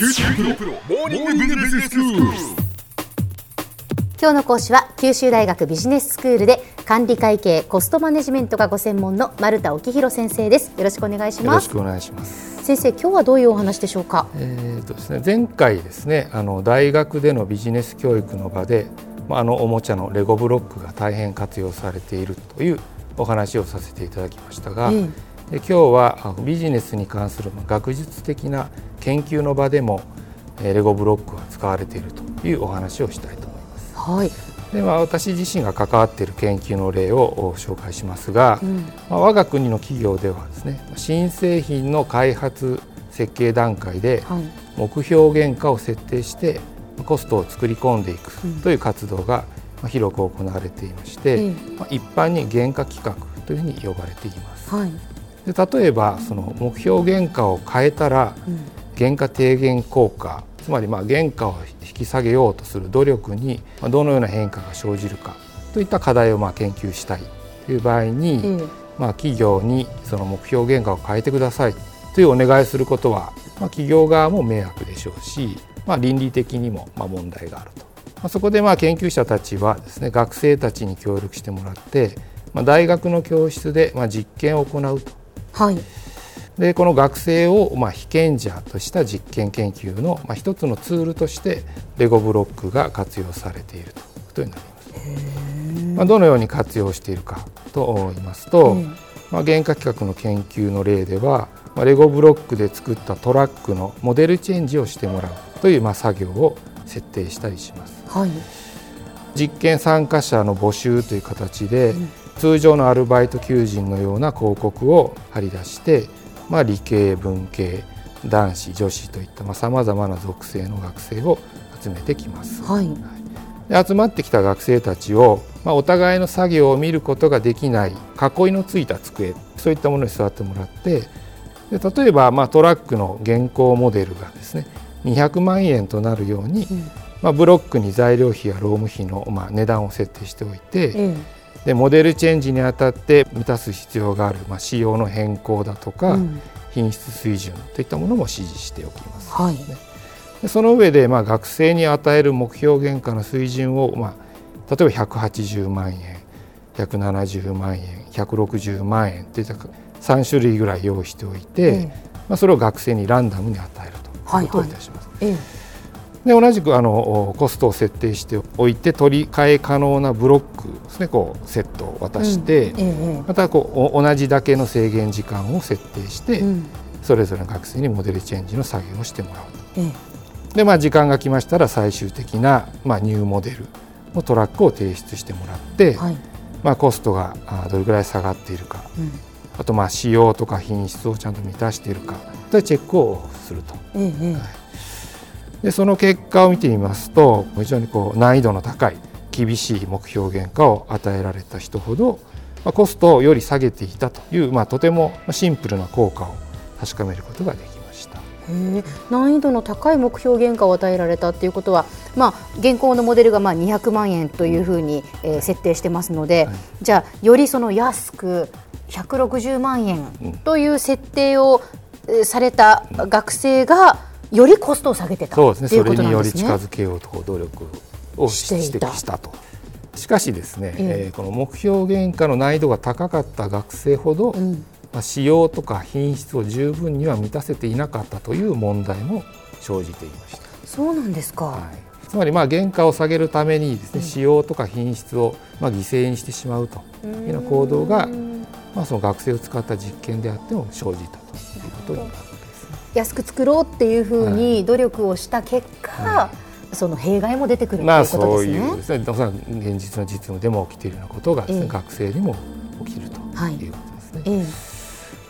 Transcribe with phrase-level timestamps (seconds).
[0.00, 2.22] 九州大学モーニングビジネススクール。
[4.18, 12.64] 今日の講師は九州大学ビジネススクールで管理会計コストマネジメントがご専門の丸田沖弘先生ですよろしくお願いしよろますしくお願いします。
[12.64, 14.26] 先生今日はどういうお話でしょうか？
[14.36, 18.86] えーとですね、前回ですねあの大学でのビジネス教育の場で、
[19.28, 22.80] まあ、あのおもちゃのレゴブロックが大変活用されているという
[23.18, 25.08] お話をさせていただきましたが、ええ
[25.50, 30.02] で今日はあビジネスに関するまあ学術的な研究の場でも
[30.62, 33.94] えーレゴブロックが使われているというお話をしたいと思います。
[33.96, 34.30] はい、
[34.72, 38.76] でまあ、私自身が関わっている研究の例をお紹介しますが、うん。
[39.08, 44.44] まあ、我が国の企業ではですね新製品の開発設計段階ではい。
[44.76, 46.60] 目標原価を設定して
[47.04, 48.60] コストを作り込んでいくうん。
[48.60, 49.44] という活動が
[49.82, 51.50] まあ広く行われていまして、ええ。
[51.78, 54.70] まあ、一般に原価企画というふうに呼ばれています。
[54.70, 54.92] はい、
[55.46, 58.58] で例えばその目標原価を変えたらうん。
[58.96, 65.36] 原価低減効果つまりまあ原価を引き下げようとする努力にまあどのような変化が生じるか
[65.72, 67.20] といった課題をまあ研究したい
[67.64, 68.80] という場合に、ええ。
[69.00, 71.74] まあ、企業にその目標原価を変えてください
[72.14, 75.56] というお願いすることは、まあ、企業側も迷惑でしょうし、
[75.86, 82.14] まあ、倫理的にもまあ問題があると、まあ、そこでまあ研究者たちはですね学生たちに協力してもらって、
[82.52, 85.12] まあ、大学の教室でまあ実験を行うと
[85.52, 85.78] はい。
[86.58, 91.62] でこの学生をまあ被験者とした実験研究のまあ一つのツールとして
[91.96, 94.80] レゴブロックが活用されているということになります。
[95.96, 98.84] まあ、どのように活用しているかと言いますと、ええ
[99.30, 106.56] まあ、原価企画の研究の例では、まあ、レゴブロックで作ったトラックのモデルチェンジをしてもらうというまあ作業を
[106.86, 108.02] 設定したりします。
[108.08, 108.30] はい。
[109.34, 112.10] 実験参加者の募集という形で、うん
[112.40, 116.08] 通常のアルバイト求人のような広告を貼り出して、
[116.48, 117.84] まあ、理系文系
[118.24, 121.38] 男子女子といったさまざ、まな属性の学生を
[121.82, 122.62] 集めてきます。
[122.62, 122.88] はい。
[123.68, 131.02] で集まってきた学生たちを、まあ、お互いの作業を見ることができない囲いのついた机そういったものに座ってもらって
[131.70, 134.66] で例えば、まあ、トラックの現行モデルがですね
[135.04, 136.90] 200万円となるように、うん。
[137.22, 141.14] まあ、ブロックに材料費や労務費の、まあ、値段を設定しておいて、え
[141.64, 146.40] でモデルチェンジにあたって満たす必要がある、まあ、仕様の変更だとえか、うん。
[146.72, 149.30] 品質水準といったものも指示しておきます。
[149.32, 149.56] はい。
[150.40, 156.20] でその上で、まあ、学生に与える目標原価の水準を、まあ、例えば180万円
[156.76, 161.86] 170万円160万円といった3種類ぐらい用意しておいて、え
[162.28, 165.10] まあ、それを学生にランダムに与えるとはいいうことをいたします。
[165.20, 165.59] ええ
[166.24, 172.84] で同じくあのコストを設定しておいて取り替え可能なブロックですねこうセットを渡して、うんえ
[173.20, 176.66] えまたこうお同じだけの制限時間を設定して、うん。
[177.02, 179.44] それぞれの学生にモデルチェンジの作業をしてもらう
[179.74, 179.80] と。
[179.80, 179.84] え
[180.52, 180.54] え。
[180.56, 183.66] でまあ時間が来ましたら最終的な、まあ、ニューモデル
[184.14, 186.16] のトラックを提出してもらって、はい。
[186.62, 188.84] まあ、コストがあどれぐらい下がっているか。
[188.98, 189.12] うん。
[189.58, 192.16] あとまあ仕様とか品質をちゃんと満たしているか。
[192.50, 193.74] というチェックをすると。
[193.94, 194.59] ええええ
[195.62, 198.96] でその結果を見てみますと非常にこう難易度の高い
[199.30, 202.18] 厳しい目標原価を与えられた人ほど、
[202.64, 206.34] まあ、コストをより下げていたという、まあ、とてもシンプルな効果を
[206.78, 208.20] 確かめることができました。
[209.10, 211.84] 難易度の高い目標原価を与えられたっていうことは、
[212.16, 218.48] まあ、現行のモデルがまあ200万円というふうに、えー設定してますので、はいじゃあよりその安く
[218.88, 220.06] 160万円
[220.44, 221.62] という設定を、
[222.08, 226.32] えーされた学生がよりコストを下げてたそうですねっていうこそれにより。
[226.32, 227.66] 近づけようと努力
[228.16, 229.32] をしてしたと。
[229.96, 239.24] しかしですね、えええーこの目標原価の難易度が高かった学生ほど、うんまあ、仕様とか品質を十分には満たせていなかったという問題も
[239.60, 240.42] 生じていました。
[240.66, 241.46] そうなんですか。
[241.46, 241.58] は
[242.04, 248.08] い、つまりまあ原価を下げるためにですね、仕様とか品質をまあ犠牲にしてしまうというような行動が、
[248.74, 252.29] まあ、その学生を使った実験であっても生じたということになるわけですね。
[252.94, 256.30] 安く作ろうっていうふうに努力をした結果、は
[256.72, 258.66] その弊害も出てくるとまあいうことそうですね。
[258.66, 261.68] いうですね、現実の実務でも起きているようなことがね、ええ。
[261.68, 262.36] 学生にも
[262.84, 264.22] 起きるとはいいうことですね。
[264.26, 264.46] え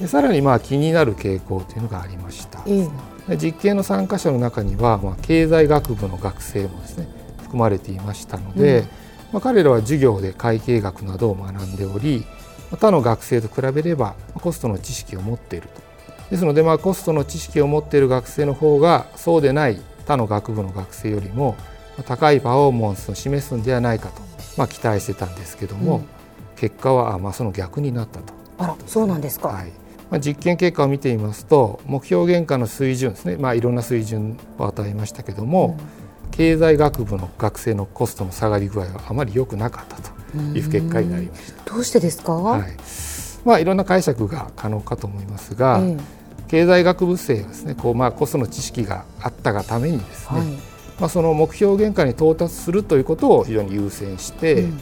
[0.00, 0.02] え。
[0.02, 2.62] でさらにまあ気になる傾向というのがありました。
[2.66, 2.88] え
[3.28, 3.36] え。
[3.36, 7.08] で実験の参加者の中には、まあ、経済学部の学生もですね
[7.38, 8.86] 含まれていましたので、うん。
[9.32, 12.24] まあ、彼らは授業で会計学などを学んでおり
[12.70, 15.82] まあ他の学生と比べればまあコストの知識を持っていると
[16.30, 21.56] ですので、まあ、コストの知識を持っている学生の方がそうでない他の学部の学生よりも
[21.96, 24.22] まあ高いパフォーマンスを示すんではないかと、
[24.56, 26.04] まあ、期待してたんですけども、うん。
[26.56, 28.32] 結果はあまあその逆になったと。
[28.58, 29.48] あらそうなんですか。
[29.48, 29.72] はい。
[30.10, 35.76] まあ、実験結果を見てみますと目標原価の水準ですね、まあ、いろんな水準を与えましたけども、
[36.24, 40.12] うん、経済学部の学生のコストの下がり具合はあまり良くなかったと
[40.56, 41.70] いう結果になりました。
[41.72, 43.05] どうしてですか、はい
[43.46, 45.96] まあ、いろんな解釈が可能かと思いますが、え
[46.48, 50.48] 経済学部生はですねこう、まあ、コストの知識があったがためにですね、はい、
[51.00, 54.80] まあ、その目標原価に到達するということを非常に優先して、うん、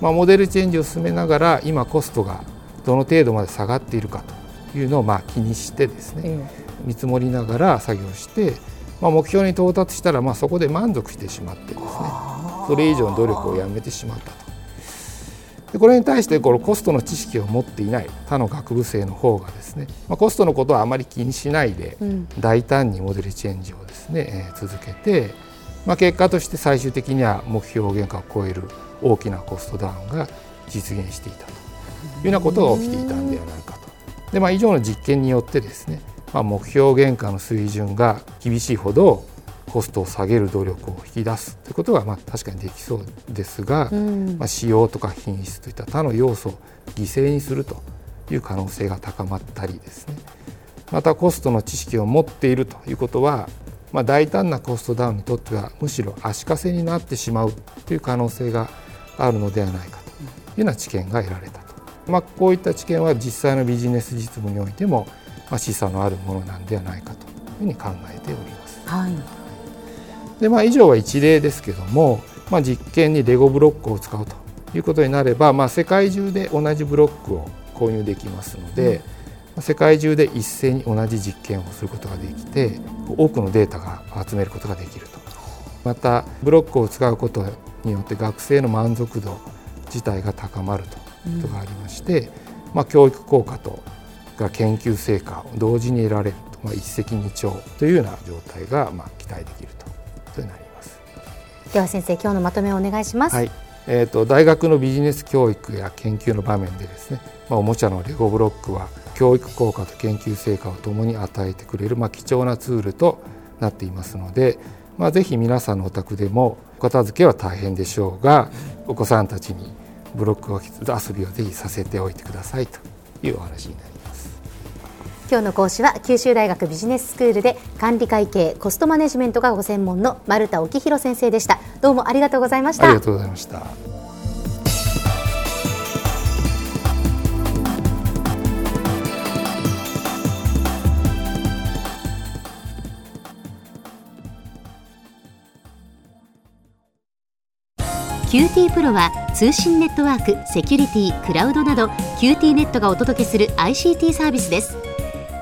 [0.00, 2.42] まあ、モデルチェンジを進めながら今コストが
[2.86, 4.24] どの程度まで下がっているか
[4.72, 6.48] というのをまあ気にしてですね、え
[6.86, 8.54] 見積もりながら作業して、
[9.02, 11.82] まあ、目標に到達したらまあそこで満足してしまってですね
[12.66, 14.45] それ以上の努力をやめてしまったと。
[15.76, 21.98] でこれに対してこのコストの知識を持っていない他の学部生の方がですね、まあ、コストのことはあまり気にしないで、
[22.40, 25.34] 大胆にモデルチェンジをですね、えー、続けて、
[25.84, 28.62] まあ、結果として最終的には目標原価を超える
[29.02, 30.26] 大きなコストダウンが
[30.66, 31.58] 実現していたというよ
[32.24, 33.80] うなことが起きていたんではないかと。
[34.32, 36.00] でまあ、以上の実験によってですね、
[36.32, 39.26] まあ、目標原価の水準が厳しいほど
[39.76, 46.52] コストを下げる努力を引き出すということはまあ確かにできそうですが、うん、まあ、使用とか品質といった他の要素を
[46.94, 47.82] 犠牲にすると
[48.30, 50.14] いう可能性が高まったりですね。
[50.90, 53.50] またコストの知識を持っているということは、
[53.92, 57.52] まあ、大胆なコストダウンにとってはむしろ足かせになってしまう
[57.84, 58.70] という可能性が
[59.18, 61.74] あるのではないかというような知見が得られたと、
[62.10, 65.06] まあ、こういった知見は実際のビジネス実務においても、
[65.50, 68.80] まあ、示唆のあるものなんではないかというふうに考えております。
[68.88, 69.45] はい
[70.40, 74.34] でまあ、以上は一例ですけども、まあ、実験にレゴブロックを使うと
[74.76, 79.00] いうことになれば、まあ、世界中で同じブロックを購入できますので、
[79.56, 82.78] うん、世界中で一斉に同じ実験をすることができて
[83.16, 85.18] 多くのデータが集めることができると。
[85.84, 87.44] またブロックを使うこと
[87.84, 89.38] によって学生の満足度
[89.86, 92.28] 自体が高まるということがありまして、うん、
[92.74, 93.78] まあ、教育効果と
[94.36, 99.68] が研究成果を同時に得られると、まあ、一石二鳥というような状態がまあ期待できる
[100.36, 101.00] ととなります。
[101.72, 103.50] では先生今日のまとめをお願いします、はい。
[103.88, 113.22] えーと、大学のビジネス教育や研究の場面でですね、まあ、おもちゃのレゴブロックは教育効果と研究成果をともに与えてくれる、まあ、貴重なツールと
[113.60, 114.58] なっていますので、
[114.98, 118.50] まあ、ぜひ皆さんのお宅でもお片付けは大変でしょうが
[118.86, 119.72] お子さんたちに
[120.14, 122.78] ブロック遊びをぜひさせておいてくださいと
[123.22, 123.95] いうお話になります。
[125.28, 131.58] 今日の講師は九州大学ビジネススクールで管理会計コストマネジメントがご専門の丸田沖弘先生でした。
[131.80, 132.84] どうもありがとうございました。
[132.84, 133.62] ありがとうございました。
[148.30, 151.86] QT プロは通信ネットワーク、セキュリティ、クラウドなど
[152.20, 154.85] QT ネットがお届けする ICT サービスです